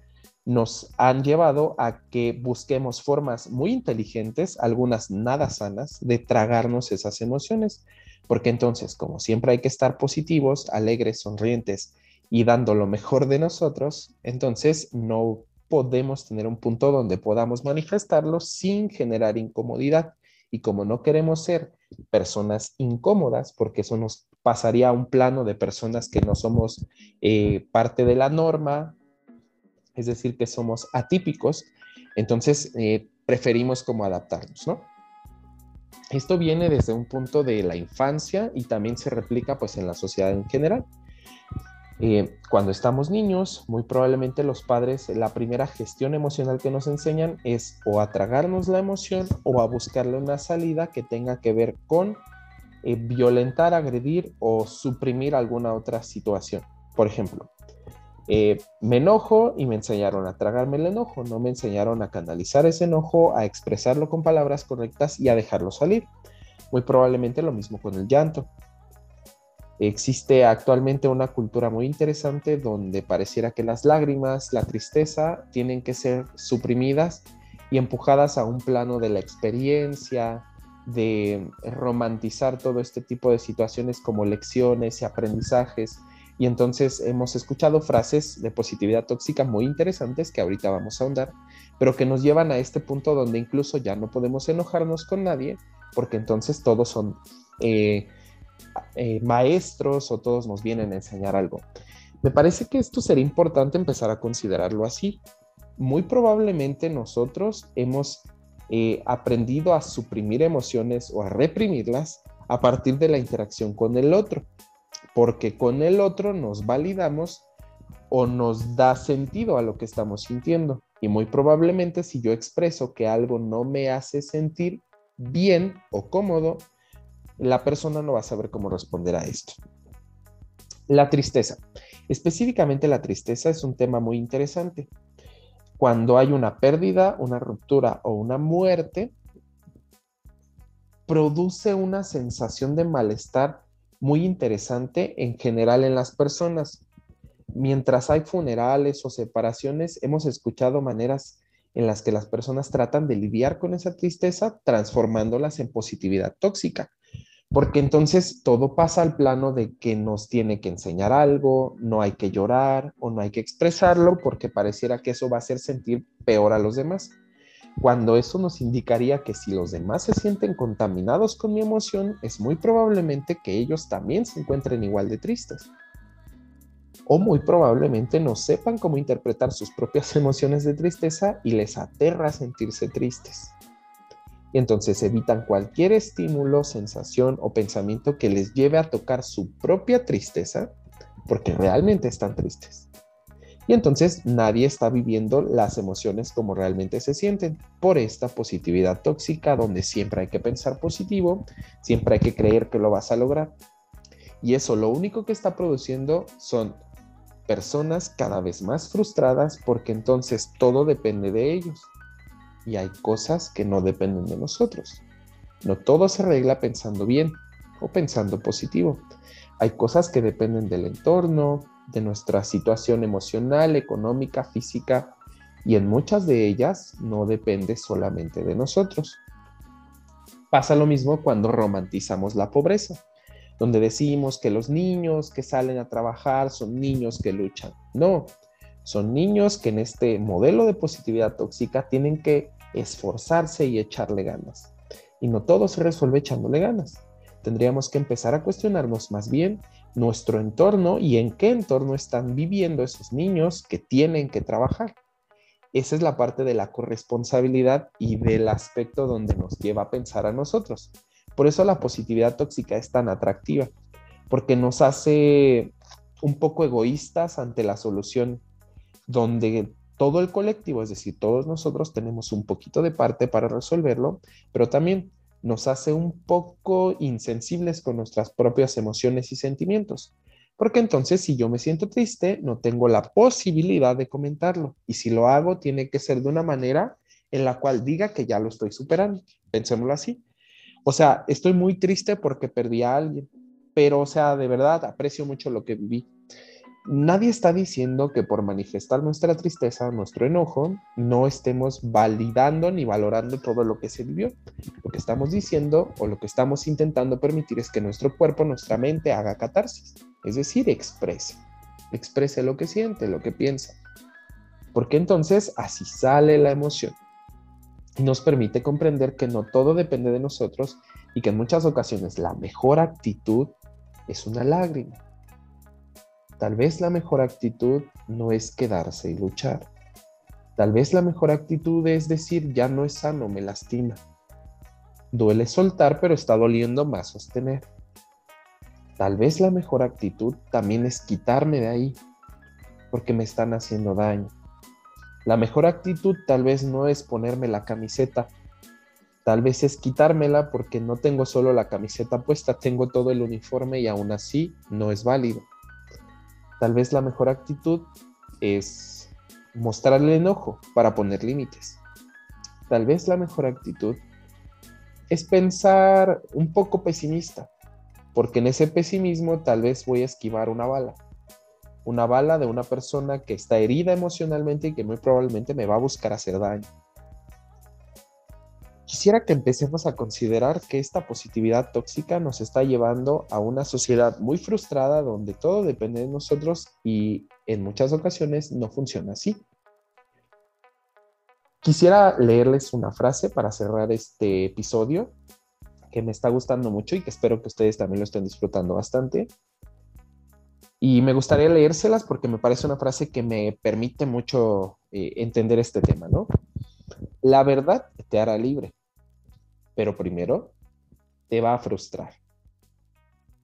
nos 0.44 0.90
han 0.98 1.22
llevado 1.22 1.74
a 1.78 2.00
que 2.10 2.32
busquemos 2.32 3.02
formas 3.02 3.50
muy 3.50 3.72
inteligentes, 3.72 4.58
algunas 4.58 5.10
nada 5.10 5.50
sanas, 5.50 5.98
de 6.00 6.18
tragarnos 6.18 6.90
esas 6.92 7.20
emociones 7.20 7.84
porque 8.30 8.50
entonces, 8.50 8.94
como 8.94 9.18
siempre 9.18 9.50
hay 9.50 9.58
que 9.58 9.66
estar 9.66 9.98
positivos, 9.98 10.70
alegres, 10.70 11.20
sonrientes 11.20 11.96
y 12.30 12.44
dando 12.44 12.76
lo 12.76 12.86
mejor 12.86 13.26
de 13.26 13.40
nosotros, 13.40 14.14
entonces 14.22 14.94
no 14.94 15.40
podemos 15.66 16.26
tener 16.26 16.46
un 16.46 16.56
punto 16.56 16.92
donde 16.92 17.18
podamos 17.18 17.64
manifestarlo 17.64 18.38
sin 18.38 18.88
generar 18.88 19.36
incomodidad. 19.36 20.14
Y 20.48 20.60
como 20.60 20.84
no 20.84 21.02
queremos 21.02 21.42
ser 21.42 21.72
personas 22.10 22.74
incómodas, 22.78 23.52
porque 23.52 23.80
eso 23.80 23.96
nos 23.96 24.28
pasaría 24.42 24.88
a 24.88 24.92
un 24.92 25.06
plano 25.06 25.44
de 25.44 25.54
personas 25.54 26.08
que 26.08 26.20
no 26.20 26.34
somos 26.34 26.86
eh, 27.20 27.66
parte 27.72 28.04
de 28.04 28.14
la 28.14 28.28
norma, 28.30 28.96
es 29.94 30.06
decir, 30.06 30.36
que 30.36 30.46
somos 30.46 30.88
atípicos, 30.92 31.64
entonces 32.16 32.72
eh, 32.78 33.08
preferimos 33.26 33.82
como 33.82 34.04
adaptarnos, 34.04 34.66
¿no? 34.66 34.80
Esto 36.10 36.38
viene 36.38 36.68
desde 36.68 36.92
un 36.92 37.04
punto 37.04 37.44
de 37.44 37.62
la 37.62 37.76
infancia 37.76 38.50
y 38.54 38.64
también 38.64 38.96
se 38.96 39.10
replica 39.10 39.58
pues 39.58 39.76
en 39.76 39.86
la 39.86 39.94
sociedad 39.94 40.32
en 40.32 40.48
general. 40.48 40.84
Eh, 42.00 42.38
cuando 42.48 42.70
estamos 42.70 43.10
niños, 43.10 43.64
muy 43.68 43.82
probablemente 43.82 44.42
los 44.42 44.62
padres, 44.62 45.08
la 45.10 45.34
primera 45.34 45.66
gestión 45.66 46.14
emocional 46.14 46.58
que 46.58 46.70
nos 46.70 46.86
enseñan 46.86 47.36
es 47.44 47.78
o 47.84 48.00
a 48.00 48.10
tragarnos 48.10 48.68
la 48.68 48.78
emoción 48.78 49.28
o 49.44 49.60
a 49.60 49.66
buscarle 49.66 50.16
una 50.16 50.38
salida 50.38 50.88
que 50.88 51.02
tenga 51.02 51.40
que 51.40 51.52
ver 51.52 51.76
con 51.86 52.16
eh, 52.82 52.96
violentar, 52.96 53.74
agredir 53.74 54.34
o 54.38 54.66
suprimir 54.66 55.34
alguna 55.34 55.74
otra 55.74 56.02
situación. 56.02 56.62
Por 56.96 57.06
ejemplo, 57.06 57.50
eh, 58.28 58.58
me 58.80 58.98
enojo 58.98 59.54
y 59.56 59.66
me 59.66 59.74
enseñaron 59.74 60.26
a 60.26 60.36
tragarme 60.36 60.76
el 60.76 60.86
enojo, 60.86 61.24
no 61.24 61.38
me 61.40 61.48
enseñaron 61.48 62.02
a 62.02 62.10
canalizar 62.10 62.64
ese 62.66 62.84
enojo, 62.84 63.36
a 63.36 63.44
expresarlo 63.44 64.08
con 64.08 64.22
palabras 64.22 64.64
correctas 64.64 65.18
y 65.18 65.28
a 65.28 65.34
dejarlo 65.34 65.70
salir. 65.70 66.06
Muy 66.70 66.82
probablemente 66.82 67.42
lo 67.42 67.52
mismo 67.52 67.78
con 67.78 67.94
el 67.94 68.06
llanto. 68.06 68.46
Existe 69.80 70.44
actualmente 70.44 71.08
una 71.08 71.28
cultura 71.28 71.70
muy 71.70 71.86
interesante 71.86 72.58
donde 72.58 73.02
pareciera 73.02 73.50
que 73.50 73.64
las 73.64 73.84
lágrimas, 73.84 74.52
la 74.52 74.62
tristeza, 74.62 75.46
tienen 75.52 75.82
que 75.82 75.94
ser 75.94 76.26
suprimidas 76.34 77.24
y 77.70 77.78
empujadas 77.78 78.36
a 78.36 78.44
un 78.44 78.58
plano 78.58 78.98
de 78.98 79.08
la 79.08 79.20
experiencia, 79.20 80.44
de 80.92 81.50
romantizar 81.62 82.58
todo 82.58 82.80
este 82.80 83.00
tipo 83.00 83.30
de 83.30 83.38
situaciones 83.38 84.00
como 84.00 84.24
lecciones 84.24 85.02
y 85.02 85.04
aprendizajes. 85.04 85.98
Y 86.38 86.46
entonces 86.46 87.00
hemos 87.00 87.36
escuchado 87.36 87.80
frases 87.80 88.40
de 88.40 88.50
positividad 88.50 89.06
tóxica 89.06 89.44
muy 89.44 89.66
interesantes 89.66 90.32
que 90.32 90.40
ahorita 90.40 90.70
vamos 90.70 91.00
a 91.00 91.04
ahondar, 91.04 91.32
pero 91.78 91.94
que 91.94 92.06
nos 92.06 92.22
llevan 92.22 92.50
a 92.50 92.58
este 92.58 92.80
punto 92.80 93.14
donde 93.14 93.38
incluso 93.38 93.76
ya 93.76 93.94
no 93.94 94.10
podemos 94.10 94.48
enojarnos 94.48 95.04
con 95.04 95.24
nadie, 95.24 95.58
porque 95.94 96.16
entonces 96.16 96.62
todos 96.62 96.88
son 96.88 97.16
eh, 97.60 98.08
eh, 98.94 99.20
maestros 99.22 100.10
o 100.10 100.18
todos 100.18 100.46
nos 100.46 100.62
vienen 100.62 100.92
a 100.92 100.96
enseñar 100.96 101.36
algo. 101.36 101.60
Me 102.22 102.30
parece 102.30 102.66
que 102.66 102.78
esto 102.78 103.00
sería 103.00 103.24
importante 103.24 103.78
empezar 103.78 104.10
a 104.10 104.20
considerarlo 104.20 104.84
así. 104.84 105.20
Muy 105.76 106.02
probablemente 106.02 106.90
nosotros 106.90 107.70
hemos 107.74 108.22
eh, 108.70 109.02
aprendido 109.04 109.74
a 109.74 109.82
suprimir 109.82 110.42
emociones 110.42 111.10
o 111.12 111.22
a 111.22 111.28
reprimirlas 111.28 112.22
a 112.48 112.60
partir 112.60 112.98
de 112.98 113.08
la 113.08 113.18
interacción 113.18 113.74
con 113.74 113.96
el 113.96 114.14
otro, 114.14 114.44
porque 115.14 115.58
con 115.58 115.82
el 115.82 116.00
otro 116.00 116.32
nos 116.32 116.66
validamos 116.66 117.42
o 118.10 118.26
nos 118.26 118.76
da 118.76 118.96
sentido 118.96 119.58
a 119.58 119.62
lo 119.62 119.76
que 119.76 119.84
estamos 119.84 120.22
sintiendo. 120.22 120.82
Y 121.00 121.08
muy 121.08 121.26
probablemente 121.26 122.02
si 122.02 122.20
yo 122.20 122.32
expreso 122.32 122.92
que 122.94 123.08
algo 123.08 123.38
no 123.38 123.64
me 123.64 123.90
hace 123.90 124.22
sentir 124.22 124.82
bien 125.16 125.74
o 125.90 126.10
cómodo, 126.10 126.58
la 127.38 127.64
persona 127.64 128.02
no 128.02 128.12
va 128.12 128.20
a 128.20 128.24
saber 128.24 128.50
cómo 128.50 128.68
responder 128.68 129.16
a 129.16 129.24
esto. 129.24 129.54
La 130.88 131.08
tristeza. 131.08 131.56
Específicamente 132.08 132.88
la 132.88 133.00
tristeza 133.00 133.50
es 133.50 133.64
un 133.64 133.76
tema 133.76 134.00
muy 134.00 134.16
interesante. 134.16 134.88
Cuando 135.80 136.18
hay 136.18 136.30
una 136.30 136.58
pérdida, 136.58 137.16
una 137.18 137.38
ruptura 137.38 138.02
o 138.04 138.12
una 138.12 138.36
muerte, 138.36 139.14
produce 141.06 141.72
una 141.72 142.04
sensación 142.04 142.76
de 142.76 142.84
malestar 142.84 143.62
muy 143.98 144.26
interesante 144.26 145.24
en 145.24 145.38
general 145.38 145.84
en 145.84 145.94
las 145.94 146.14
personas. 146.14 146.86
Mientras 147.54 148.10
hay 148.10 148.20
funerales 148.20 149.06
o 149.06 149.08
separaciones, 149.08 149.98
hemos 150.02 150.26
escuchado 150.26 150.82
maneras 150.82 151.38
en 151.72 151.86
las 151.86 152.02
que 152.02 152.12
las 152.12 152.26
personas 152.26 152.68
tratan 152.68 153.08
de 153.08 153.16
lidiar 153.16 153.58
con 153.58 153.72
esa 153.72 153.96
tristeza 153.96 154.60
transformándolas 154.64 155.60
en 155.60 155.72
positividad 155.72 156.36
tóxica 156.38 156.90
porque 157.52 157.80
entonces 157.80 158.42
todo 158.44 158.76
pasa 158.76 159.02
al 159.02 159.16
plano 159.16 159.52
de 159.52 159.76
que 159.76 159.96
nos 159.96 160.28
tiene 160.28 160.60
que 160.60 160.68
enseñar 160.68 161.12
algo, 161.12 161.74
no 161.80 162.00
hay 162.00 162.12
que 162.12 162.30
llorar 162.30 162.94
o 163.00 163.10
no 163.10 163.20
hay 163.20 163.30
que 163.30 163.40
expresarlo 163.40 164.18
porque 164.22 164.48
pareciera 164.48 165.02
que 165.02 165.10
eso 165.10 165.28
va 165.28 165.38
a 165.38 165.40
hacer 165.40 165.58
sentir 165.58 166.06
peor 166.24 166.52
a 166.52 166.60
los 166.60 166.76
demás. 166.76 167.10
Cuando 167.80 168.16
eso 168.16 168.38
nos 168.38 168.60
indicaría 168.60 169.24
que 169.24 169.34
si 169.34 169.52
los 169.52 169.72
demás 169.72 170.04
se 170.04 170.12
sienten 170.12 170.54
contaminados 170.54 171.36
con 171.36 171.52
mi 171.52 171.60
emoción, 171.60 172.16
es 172.22 172.38
muy 172.38 172.54
probablemente 172.54 173.38
que 173.42 173.52
ellos 173.52 173.88
también 173.88 174.26
se 174.26 174.40
encuentren 174.40 174.84
igual 174.84 175.08
de 175.08 175.18
tristes. 175.18 175.70
O 177.06 177.18
muy 177.18 177.40
probablemente 177.40 178.20
no 178.20 178.36
sepan 178.36 178.78
cómo 178.78 178.96
interpretar 178.96 179.50
sus 179.52 179.72
propias 179.72 180.14
emociones 180.14 180.62
de 180.62 180.74
tristeza 180.74 181.40
y 181.42 181.52
les 181.52 181.76
aterra 181.76 182.30
sentirse 182.30 182.88
tristes 182.88 183.50
y 184.52 184.58
entonces 184.58 185.02
evitan 185.02 185.44
cualquier 185.46 185.92
estímulo, 185.92 186.64
sensación 186.64 187.38
o 187.40 187.52
pensamiento 187.52 188.18
que 188.18 188.30
les 188.30 188.52
lleve 188.54 188.78
a 188.78 188.90
tocar 188.90 189.22
su 189.22 189.52
propia 189.52 190.04
tristeza, 190.04 190.72
porque 191.28 191.54
realmente 191.54 192.08
están 192.08 192.34
tristes. 192.34 192.88
Y 193.68 193.72
entonces 193.72 194.26
nadie 194.26 194.66
está 194.66 194.90
viviendo 194.90 195.42
las 195.42 195.78
emociones 195.78 196.32
como 196.32 196.56
realmente 196.56 197.00
se 197.00 197.14
sienten 197.14 197.58
por 197.78 197.98
esta 197.98 198.26
positividad 198.26 199.02
tóxica 199.02 199.54
donde 199.54 199.84
siempre 199.84 200.22
hay 200.22 200.26
que 200.26 200.40
pensar 200.40 200.80
positivo, 200.80 201.44
siempre 201.80 202.14
hay 202.14 202.20
que 202.20 202.34
creer 202.34 202.68
que 202.68 202.80
lo 202.80 202.90
vas 202.90 203.12
a 203.12 203.16
lograr. 203.16 203.54
Y 204.42 204.54
eso 204.54 204.74
lo 204.74 204.88
único 204.88 205.24
que 205.24 205.32
está 205.32 205.54
produciendo 205.54 206.26
son 206.38 206.74
personas 207.46 208.08
cada 208.10 208.40
vez 208.40 208.62
más 208.62 208.88
frustradas 208.88 209.60
porque 209.64 209.92
entonces 209.92 210.50
todo 210.58 210.84
depende 210.84 211.30
de 211.30 211.52
ellos 211.52 211.80
y 212.66 212.76
hay 212.76 212.90
cosas 213.02 213.50
que 213.50 213.64
no 213.64 213.80
dependen 213.80 214.26
de 214.26 214.36
nosotros. 214.36 215.02
No 215.64 215.76
todo 215.76 216.08
se 216.08 216.22
arregla 216.22 216.60
pensando 216.60 217.06
bien 217.06 217.32
o 217.80 217.88
pensando 217.88 218.38
positivo. 218.40 218.98
Hay 219.58 219.70
cosas 219.70 220.08
que 220.08 220.22
dependen 220.22 220.68
del 220.68 220.86
entorno, 220.86 221.60
de 221.88 222.00
nuestra 222.00 222.44
situación 222.44 223.04
emocional, 223.04 223.76
económica, 223.76 224.44
física, 224.44 225.16
y 225.64 225.76
en 225.76 225.86
muchas 225.88 226.26
de 226.26 226.46
ellas 226.46 226.94
no 227.00 227.26
depende 227.26 227.76
solamente 227.76 228.42
de 228.42 228.54
nosotros. 228.54 229.18
Pasa 230.50 230.74
lo 230.74 230.86
mismo 230.86 231.22
cuando 231.22 231.52
romantizamos 231.52 232.34
la 232.34 232.50
pobreza, 232.50 232.94
donde 233.58 233.78
decimos 233.78 234.38
que 234.40 234.50
los 234.50 234.70
niños 234.70 235.30
que 235.30 235.42
salen 235.42 235.78
a 235.78 235.88
trabajar 235.88 236.50
son 236.50 236.80
niños 236.80 237.20
que 237.22 237.32
luchan. 237.32 237.72
No, 237.92 238.26
son 238.82 239.14
niños 239.14 239.58
que 239.58 239.68
en 239.68 239.78
este 239.78 240.18
modelo 240.18 240.66
de 240.66 240.74
positividad 240.74 241.36
tóxica 241.36 241.88
tienen 241.88 242.22
que 242.22 242.50
esforzarse 242.74 243.66
y 243.66 243.78
echarle 243.78 244.22
ganas. 244.22 244.74
Y 245.20 245.28
no 245.28 245.42
todo 245.42 245.68
se 245.68 245.82
resuelve 245.82 246.18
echándole 246.18 246.60
ganas. 246.60 246.94
Tendríamos 247.42 247.88
que 247.88 247.98
empezar 247.98 248.34
a 248.34 248.42
cuestionarnos 248.42 249.10
más 249.10 249.30
bien 249.30 249.60
nuestro 249.94 250.40
entorno 250.40 250.98
y 250.98 251.16
en 251.16 251.32
qué 251.32 251.50
entorno 251.50 251.94
están 251.94 252.34
viviendo 252.34 252.82
esos 252.82 253.12
niños 253.12 253.62
que 253.62 253.78
tienen 253.78 254.28
que 254.28 254.40
trabajar. 254.40 254.94
Esa 255.72 255.94
es 255.94 256.02
la 256.02 256.16
parte 256.16 256.44
de 256.44 256.54
la 256.54 256.72
corresponsabilidad 256.72 257.88
y 257.98 258.16
del 258.16 258.48
aspecto 258.48 259.06
donde 259.06 259.36
nos 259.36 259.58
lleva 259.58 259.82
a 259.82 259.90
pensar 259.90 260.26
a 260.26 260.32
nosotros. 260.32 260.90
Por 261.36 261.46
eso 261.46 261.64
la 261.64 261.78
positividad 261.78 262.36
tóxica 262.36 262.76
es 262.76 262.90
tan 262.90 263.08
atractiva, 263.08 263.68
porque 264.28 264.56
nos 264.56 264.82
hace 264.82 265.72
un 266.22 266.34
poco 266.38 266.64
egoístas 266.64 267.38
ante 267.38 267.62
la 267.62 267.76
solución 267.76 268.40
donde 269.10 269.72
todo 269.96 270.20
el 270.20 270.30
colectivo, 270.30 270.82
es 270.82 270.88
decir, 270.88 271.18
todos 271.18 271.46
nosotros 271.46 271.92
tenemos 271.92 272.32
un 272.32 272.44
poquito 272.44 272.80
de 272.80 272.90
parte 272.90 273.28
para 273.28 273.48
resolverlo, 273.48 274.20
pero 274.52 274.68
también 274.68 275.10
nos 275.42 275.66
hace 275.66 275.92
un 275.92 276.18
poco 276.20 276.96
insensibles 277.00 277.82
con 277.82 277.96
nuestras 277.96 278.30
propias 278.30 278.76
emociones 278.78 279.32
y 279.32 279.36
sentimientos. 279.36 280.14
Porque 280.56 280.80
entonces 280.80 281.20
si 281.22 281.36
yo 281.36 281.48
me 281.48 281.58
siento 281.58 281.88
triste, 281.88 282.38
no 282.42 282.58
tengo 282.58 282.88
la 282.88 283.02
posibilidad 283.02 283.96
de 283.96 284.08
comentarlo. 284.08 284.76
Y 284.86 284.94
si 284.94 285.10
lo 285.10 285.28
hago, 285.28 285.58
tiene 285.58 285.88
que 285.88 285.98
ser 285.98 286.22
de 286.22 286.28
una 286.28 286.42
manera 286.42 286.96
en 287.30 287.44
la 287.44 287.58
cual 287.60 287.84
diga 287.84 288.12
que 288.12 288.26
ya 288.26 288.38
lo 288.38 288.48
estoy 288.48 288.70
superando. 288.70 289.22
Pensémoslo 289.50 289.92
así. 289.92 290.22
O 290.84 290.92
sea, 290.92 291.24
estoy 291.28 291.54
muy 291.54 291.78
triste 291.78 292.16
porque 292.16 292.48
perdí 292.48 292.82
a 292.82 292.96
alguien, 292.96 293.28
pero 293.74 294.00
o 294.00 294.06
sea, 294.06 294.36
de 294.36 294.48
verdad 294.48 294.84
aprecio 294.84 295.24
mucho 295.24 295.50
lo 295.50 295.64
que 295.64 295.74
viví 295.74 296.08
Nadie 296.92 297.28
está 297.28 297.52
diciendo 297.52 298.12
que 298.12 298.24
por 298.24 298.42
manifestar 298.42 299.00
nuestra 299.00 299.36
tristeza, 299.36 299.92
nuestro 299.92 300.26
enojo, 300.26 300.74
no 300.96 301.28
estemos 301.28 301.78
validando 301.84 302.72
ni 302.72 302.84
valorando 302.84 303.38
todo 303.38 303.62
lo 303.62 303.78
que 303.78 303.88
se 303.88 304.02
vivió. 304.02 304.32
Lo 304.82 304.90
que 304.90 304.98
estamos 304.98 305.30
diciendo 305.30 305.94
o 306.00 306.08
lo 306.08 306.18
que 306.18 306.26
estamos 306.26 306.66
intentando 306.66 307.20
permitir 307.20 307.60
es 307.60 307.70
que 307.70 307.80
nuestro 307.80 308.16
cuerpo, 308.16 308.44
nuestra 308.44 308.76
mente 308.76 309.12
haga 309.12 309.36
catarsis, 309.36 309.94
es 310.24 310.34
decir, 310.34 310.68
exprese, 310.68 311.36
exprese 311.92 312.42
lo 312.42 312.56
que 312.56 312.66
siente, 312.66 313.06
lo 313.06 313.20
que 313.20 313.30
piensa. 313.30 313.72
Porque 314.72 314.96
entonces 314.96 315.54
así 315.56 315.84
sale 315.84 316.38
la 316.38 316.50
emoción. 316.50 316.92
Nos 318.00 318.20
permite 318.20 318.64
comprender 318.64 319.14
que 319.14 319.28
no 319.28 319.44
todo 319.44 319.74
depende 319.74 320.10
de 320.10 320.18
nosotros 320.18 320.80
y 321.14 321.20
que 321.20 321.28
en 321.28 321.36
muchas 321.36 321.64
ocasiones 321.64 322.18
la 322.18 322.34
mejor 322.34 322.80
actitud 322.80 323.46
es 324.08 324.26
una 324.26 324.42
lágrima 324.42 324.96
Tal 326.40 326.56
vez 326.56 326.80
la 326.80 326.88
mejor 326.88 327.20
actitud 327.20 327.82
no 328.08 328.32
es 328.32 328.56
quedarse 328.56 329.10
y 329.10 329.14
luchar. 329.18 329.60
Tal 330.56 330.72
vez 330.72 330.94
la 330.94 331.02
mejor 331.02 331.30
actitud 331.30 331.86
es 331.86 332.08
decir, 332.08 332.54
ya 332.54 332.66
no 332.66 332.86
es 332.86 332.94
sano, 332.94 333.28
me 333.28 333.42
lastima. 333.42 333.94
Duele 335.12 335.44
soltar, 335.44 336.00
pero 336.00 336.14
está 336.14 336.38
doliendo 336.38 336.86
más 336.86 337.08
sostener. 337.08 337.60
Tal 338.96 339.18
vez 339.18 339.38
la 339.38 339.50
mejor 339.50 339.82
actitud 339.82 340.34
también 340.50 340.86
es 340.86 341.02
quitarme 341.02 341.60
de 341.60 341.68
ahí, 341.68 341.94
porque 342.90 343.12
me 343.12 343.24
están 343.24 343.52
haciendo 343.52 343.94
daño. 343.94 344.28
La 345.26 345.36
mejor 345.36 345.66
actitud 345.66 346.16
tal 346.26 346.42
vez 346.42 346.64
no 346.64 346.86
es 346.86 347.02
ponerme 347.02 347.48
la 347.48 347.66
camiseta, 347.66 348.28
tal 349.24 349.42
vez 349.42 349.62
es 349.62 349.76
quitármela 349.76 350.50
porque 350.50 350.80
no 350.80 350.96
tengo 350.96 351.26
solo 351.26 351.52
la 351.52 351.68
camiseta 351.68 352.22
puesta, 352.22 352.54
tengo 352.54 352.88
todo 352.88 353.10
el 353.10 353.20
uniforme 353.20 353.80
y 353.80 353.88
aún 353.88 354.10
así 354.10 354.54
no 354.70 354.90
es 354.90 355.04
válido. 355.04 355.42
Tal 356.60 356.74
vez 356.74 356.92
la 356.92 357.00
mejor 357.00 357.30
actitud 357.30 357.80
es 358.40 359.10
mostrarle 359.54 360.16
enojo 360.16 360.60
para 360.74 360.94
poner 360.94 361.24
límites. 361.24 361.78
Tal 362.68 362.86
vez 362.86 363.08
la 363.08 363.16
mejor 363.16 363.46
actitud 363.46 363.96
es 365.08 365.24
pensar 365.24 366.22
un 366.34 366.52
poco 366.52 366.84
pesimista, 366.84 367.50
porque 368.14 368.38
en 368.38 368.46
ese 368.46 368.68
pesimismo 368.68 369.40
tal 369.40 369.62
vez 369.62 369.84
voy 369.86 370.02
a 370.02 370.04
esquivar 370.04 370.48
una 370.50 370.66
bala. 370.66 370.94
Una 371.84 372.06
bala 372.06 372.38
de 372.38 372.46
una 372.46 372.62
persona 372.62 373.20
que 373.20 373.34
está 373.34 373.58
herida 373.58 373.92
emocionalmente 373.92 374.68
y 374.68 374.74
que 374.74 374.84
muy 374.84 374.98
probablemente 374.98 375.54
me 375.54 375.66
va 375.66 375.76
a 375.76 375.78
buscar 375.78 376.12
hacer 376.12 376.38
daño. 376.38 376.68
Quisiera 378.90 379.24
que 379.24 379.32
empecemos 379.32 379.86
a 379.86 379.94
considerar 379.94 380.60
que 380.62 380.80
esta 380.80 381.06
positividad 381.06 381.70
tóxica 381.70 382.18
nos 382.18 382.40
está 382.40 382.64
llevando 382.64 383.28
a 383.30 383.38
una 383.38 383.64
sociedad 383.64 384.18
muy 384.18 384.36
frustrada 384.36 385.00
donde 385.00 385.32
todo 385.32 385.62
depende 385.62 386.00
de 386.00 386.08
nosotros 386.08 386.66
y 386.82 387.28
en 387.46 387.62
muchas 387.62 387.92
ocasiones 387.92 388.50
no 388.50 388.68
funciona 388.68 389.12
así. 389.12 389.36
Quisiera 391.60 392.18
leerles 392.18 392.72
una 392.72 392.90
frase 392.90 393.30
para 393.30 393.52
cerrar 393.52 393.92
este 393.92 394.46
episodio 394.46 395.12
que 395.92 396.02
me 396.02 396.10
está 396.10 396.28
gustando 396.28 396.72
mucho 396.72 396.96
y 396.96 397.02
que 397.02 397.10
espero 397.10 397.40
que 397.40 397.46
ustedes 397.46 397.76
también 397.76 398.00
lo 398.00 398.04
estén 398.04 398.24
disfrutando 398.24 398.74
bastante. 398.74 399.28
Y 400.80 401.00
me 401.02 401.12
gustaría 401.12 401.48
leérselas 401.48 402.02
porque 402.02 402.26
me 402.26 402.38
parece 402.38 402.66
una 402.66 402.76
frase 402.76 403.12
que 403.12 403.22
me 403.22 403.56
permite 403.62 404.04
mucho 404.04 404.80
eh, 404.90 405.12
entender 405.14 405.60
este 405.60 405.80
tema, 405.80 406.08
¿no? 406.08 406.26
La 407.22 407.44
verdad 407.44 407.86
te 408.08 408.18
hará 408.18 408.36
libre 408.36 408.72
pero 409.74 409.96
primero 409.96 410.52
te 411.28 411.40
va 411.40 411.54
a 411.54 411.58
frustrar 411.58 412.14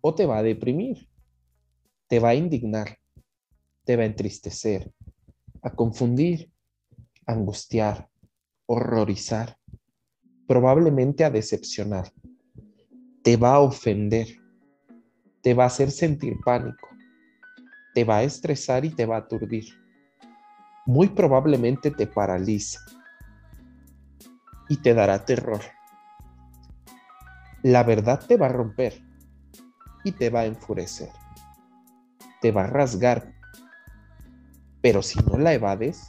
o 0.01 0.15
te 0.15 0.25
va 0.25 0.39
a 0.39 0.43
deprimir, 0.43 1.09
te 2.07 2.21
va 2.21 2.29
a 2.29 2.35
indignar, 2.35 2.99
te 3.85 3.97
va 3.97 4.05
a 4.05 4.07
entristecer, 4.07 4.93
a 5.63 5.71
confundir, 5.71 6.51
angustiar, 7.27 8.09
horrorizar, 8.67 9.57
probablemente 10.47 11.25
a 11.25 11.31
decepcionar, 11.31 12.13
te 13.23 13.37
va 13.37 13.55
a 13.55 13.61
ofender, 13.61 14.29
te 15.43 15.55
va 15.55 15.65
a 15.65 15.67
hacer 15.67 15.91
sentir 15.91 16.37
pánico, 16.45 16.89
te 17.95 18.05
va 18.05 18.19
a 18.19 18.23
estresar 18.23 18.85
y 18.85 18.91
te 18.91 19.07
va 19.07 19.17
a 19.17 19.21
aturdir. 19.21 19.65
Muy 20.87 21.09
probablemente 21.09 21.91
te 21.91 22.07
paraliza 22.07 22.79
y 24.69 24.77
te 24.77 24.95
dará 24.95 25.25
terror. 25.25 25.61
La 27.67 27.83
verdad 27.83 28.21
te 28.25 28.37
va 28.37 28.47
a 28.47 28.51
romper 28.51 29.03
y 30.05 30.13
te 30.13 30.31
va 30.31 30.43
a 30.43 30.45
enfurecer. 30.45 31.09
Te 32.41 32.53
va 32.53 32.63
a 32.63 32.67
rasgar. 32.69 33.35
Pero 34.81 35.03
si 35.03 35.19
no 35.25 35.37
la 35.37 35.53
evades, 35.53 36.09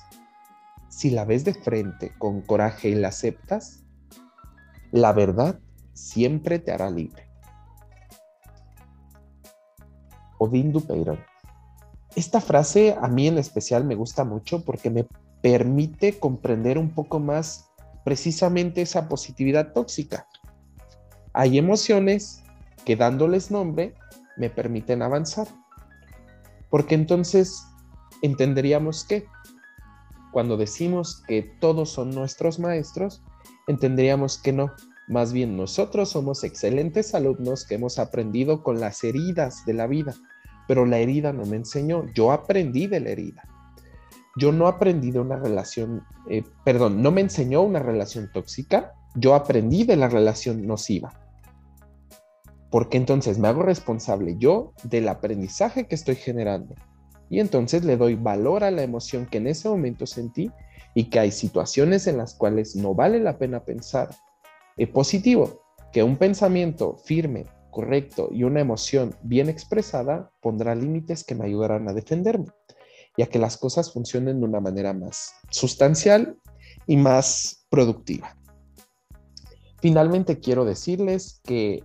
si 0.87 1.09
la 1.09 1.25
ves 1.25 1.45
de 1.45 1.55
frente 1.55 2.13
con 2.19 2.41
coraje 2.41 2.89
y 2.89 2.93
la 2.93 3.07
aceptas, 3.07 3.83
la 4.91 5.13
verdad 5.13 5.59
siempre 5.93 6.59
te 6.59 6.71
hará 6.71 6.91
libre. 6.91 7.27
Odín 10.37 10.71
Dupeyron. 10.71 11.17
Esta 12.15 12.39
frase 12.39 12.95
a 13.01 13.07
mí 13.07 13.25
en 13.25 13.39
especial 13.39 13.83
me 13.83 13.95
gusta 13.95 14.23
mucho 14.25 14.63
porque 14.63 14.91
me 14.91 15.07
permite 15.41 16.19
comprender 16.19 16.77
un 16.77 16.93
poco 16.93 17.19
más 17.19 17.71
precisamente 18.05 18.83
esa 18.83 19.09
positividad 19.09 19.73
tóxica. 19.73 20.27
Hay 21.39 21.59
emociones 21.59 22.43
que 22.83 22.95
dándoles 22.95 23.51
nombre 23.51 23.93
me 24.37 24.49
permiten 24.49 25.03
avanzar. 25.03 25.47
Porque 26.71 26.95
entonces 26.95 27.63
entenderíamos 28.23 29.05
que 29.05 29.27
cuando 30.31 30.57
decimos 30.57 31.21
que 31.27 31.43
todos 31.61 31.91
son 31.91 32.09
nuestros 32.09 32.57
maestros, 32.57 33.21
entenderíamos 33.67 34.39
que 34.39 34.51
no. 34.51 34.71
Más 35.07 35.31
bien 35.31 35.55
nosotros 35.55 36.09
somos 36.09 36.43
excelentes 36.43 37.13
alumnos 37.13 37.67
que 37.67 37.75
hemos 37.75 37.99
aprendido 37.99 38.63
con 38.63 38.79
las 38.79 39.03
heridas 39.03 39.63
de 39.67 39.75
la 39.75 39.85
vida, 39.85 40.15
pero 40.67 40.87
la 40.87 40.97
herida 40.97 41.33
no 41.33 41.45
me 41.45 41.57
enseñó, 41.57 42.11
yo 42.15 42.31
aprendí 42.31 42.87
de 42.87 42.99
la 42.99 43.11
herida. 43.11 43.43
Yo 44.37 44.51
no 44.51 44.67
aprendí 44.67 45.11
de 45.11 45.19
una 45.19 45.35
relación, 45.35 46.03
eh, 46.31 46.43
perdón, 46.65 47.03
no 47.03 47.11
me 47.11 47.21
enseñó 47.21 47.61
una 47.61 47.79
relación 47.79 48.31
tóxica, 48.33 48.95
yo 49.13 49.35
aprendí 49.35 49.83
de 49.83 49.97
la 49.97 50.09
relación 50.09 50.65
nociva 50.65 51.26
porque 52.69 52.97
entonces 52.97 53.37
me 53.39 53.47
hago 53.47 53.63
responsable 53.63 54.35
yo 54.37 54.73
del 54.83 55.07
aprendizaje 55.07 55.87
que 55.87 55.95
estoy 55.95 56.15
generando. 56.15 56.75
Y 57.29 57.39
entonces 57.39 57.83
le 57.83 57.97
doy 57.97 58.15
valor 58.15 58.63
a 58.63 58.71
la 58.71 58.83
emoción 58.83 59.25
que 59.25 59.37
en 59.37 59.47
ese 59.47 59.69
momento 59.69 60.05
sentí 60.05 60.51
y 60.93 61.05
que 61.05 61.19
hay 61.19 61.31
situaciones 61.31 62.07
en 62.07 62.17
las 62.17 62.33
cuales 62.33 62.75
no 62.75 62.93
vale 62.93 63.19
la 63.19 63.37
pena 63.37 63.63
pensar 63.63 64.09
Es 64.77 64.89
positivo, 64.89 65.61
que 65.91 66.03
un 66.03 66.17
pensamiento 66.17 66.97
firme, 67.05 67.45
correcto 67.71 68.29
y 68.31 68.43
una 68.43 68.61
emoción 68.61 69.15
bien 69.21 69.49
expresada 69.49 70.31
pondrá 70.41 70.73
límites 70.73 71.23
que 71.23 71.35
me 71.35 71.45
ayudarán 71.45 71.87
a 71.87 71.93
defenderme 71.93 72.47
y 73.15 73.21
a 73.21 73.27
que 73.27 73.39
las 73.39 73.57
cosas 73.57 73.91
funcionen 73.91 74.39
de 74.39 74.45
una 74.45 74.59
manera 74.59 74.93
más 74.93 75.33
sustancial 75.49 76.37
y 76.85 76.97
más 76.97 77.67
productiva. 77.69 78.35
Finalmente 79.79 80.39
quiero 80.39 80.65
decirles 80.65 81.39
que 81.43 81.83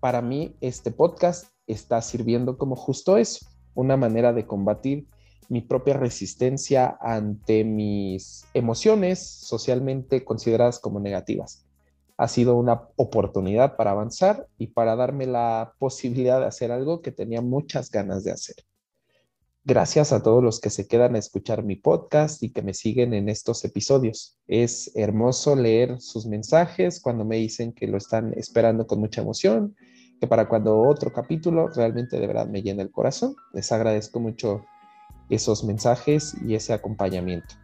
para 0.00 0.22
mí 0.22 0.54
este 0.60 0.90
podcast 0.90 1.46
está 1.66 2.00
sirviendo 2.02 2.56
como 2.56 2.76
justo 2.76 3.16
eso, 3.16 3.46
una 3.74 3.96
manera 3.96 4.32
de 4.32 4.46
combatir 4.46 5.06
mi 5.48 5.62
propia 5.62 5.94
resistencia 5.94 6.98
ante 7.00 7.64
mis 7.64 8.44
emociones 8.54 9.18
socialmente 9.20 10.24
consideradas 10.24 10.78
como 10.78 11.00
negativas. 11.00 11.64
Ha 12.16 12.28
sido 12.28 12.56
una 12.56 12.88
oportunidad 12.96 13.76
para 13.76 13.92
avanzar 13.92 14.46
y 14.58 14.68
para 14.68 14.96
darme 14.96 15.26
la 15.26 15.74
posibilidad 15.78 16.40
de 16.40 16.46
hacer 16.46 16.72
algo 16.72 17.00
que 17.00 17.12
tenía 17.12 17.40
muchas 17.40 17.90
ganas 17.90 18.24
de 18.24 18.32
hacer. 18.32 18.56
Gracias 19.70 20.14
a 20.14 20.22
todos 20.22 20.42
los 20.42 20.60
que 20.60 20.70
se 20.70 20.88
quedan 20.88 21.14
a 21.14 21.18
escuchar 21.18 21.62
mi 21.62 21.76
podcast 21.76 22.42
y 22.42 22.48
que 22.48 22.62
me 22.62 22.72
siguen 22.72 23.12
en 23.12 23.28
estos 23.28 23.62
episodios. 23.66 24.38
Es 24.46 24.90
hermoso 24.94 25.56
leer 25.56 26.00
sus 26.00 26.24
mensajes 26.24 27.02
cuando 27.02 27.26
me 27.26 27.36
dicen 27.36 27.74
que 27.74 27.86
lo 27.86 27.98
están 27.98 28.32
esperando 28.38 28.86
con 28.86 28.98
mucha 28.98 29.20
emoción, 29.20 29.76
que 30.22 30.26
para 30.26 30.48
cuando 30.48 30.80
otro 30.80 31.12
capítulo 31.12 31.68
realmente 31.68 32.18
de 32.18 32.26
verdad 32.26 32.48
me 32.48 32.62
llena 32.62 32.80
el 32.80 32.90
corazón. 32.90 33.36
Les 33.52 33.70
agradezco 33.70 34.20
mucho 34.20 34.64
esos 35.28 35.62
mensajes 35.64 36.34
y 36.46 36.54
ese 36.54 36.72
acompañamiento. 36.72 37.54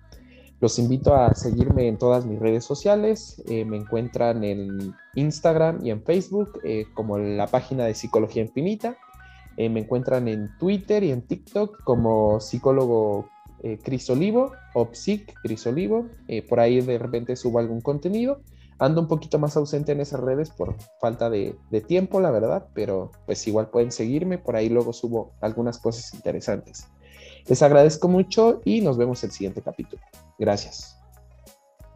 Los 0.60 0.78
invito 0.78 1.14
a 1.14 1.34
seguirme 1.34 1.88
en 1.88 1.96
todas 1.96 2.26
mis 2.26 2.38
redes 2.38 2.66
sociales. 2.66 3.42
Eh, 3.48 3.64
me 3.64 3.78
encuentran 3.78 4.44
en 4.44 4.94
Instagram 5.14 5.78
y 5.82 5.90
en 5.90 6.02
Facebook 6.02 6.60
eh, 6.64 6.84
como 6.92 7.16
la 7.16 7.46
página 7.46 7.86
de 7.86 7.94
Psicología 7.94 8.42
Infinita. 8.42 8.94
Eh, 9.56 9.68
me 9.68 9.80
encuentran 9.80 10.28
en 10.28 10.50
Twitter 10.58 11.02
y 11.04 11.10
en 11.10 11.22
TikTok 11.22 11.82
como 11.84 12.40
psicólogo 12.40 13.28
eh, 13.62 13.78
Crisolivo 13.82 14.52
o 14.74 14.88
Psic 14.92 15.34
Crisolivo. 15.42 16.06
Eh, 16.28 16.42
por 16.42 16.60
ahí 16.60 16.80
de 16.80 16.98
repente 16.98 17.36
subo 17.36 17.58
algún 17.58 17.80
contenido. 17.80 18.40
Ando 18.78 19.00
un 19.00 19.08
poquito 19.08 19.38
más 19.38 19.56
ausente 19.56 19.92
en 19.92 20.00
esas 20.00 20.20
redes 20.20 20.50
por 20.50 20.74
falta 21.00 21.30
de, 21.30 21.56
de 21.70 21.80
tiempo, 21.80 22.20
la 22.20 22.32
verdad, 22.32 22.66
pero 22.74 23.12
pues 23.24 23.46
igual 23.46 23.70
pueden 23.70 23.92
seguirme. 23.92 24.38
Por 24.38 24.56
ahí 24.56 24.68
luego 24.68 24.92
subo 24.92 25.32
algunas 25.40 25.78
cosas 25.78 26.12
interesantes. 26.12 26.88
Les 27.46 27.62
agradezco 27.62 28.08
mucho 28.08 28.60
y 28.64 28.80
nos 28.80 28.96
vemos 28.96 29.22
el 29.22 29.30
siguiente 29.30 29.62
capítulo. 29.62 30.02
Gracias. 30.38 30.93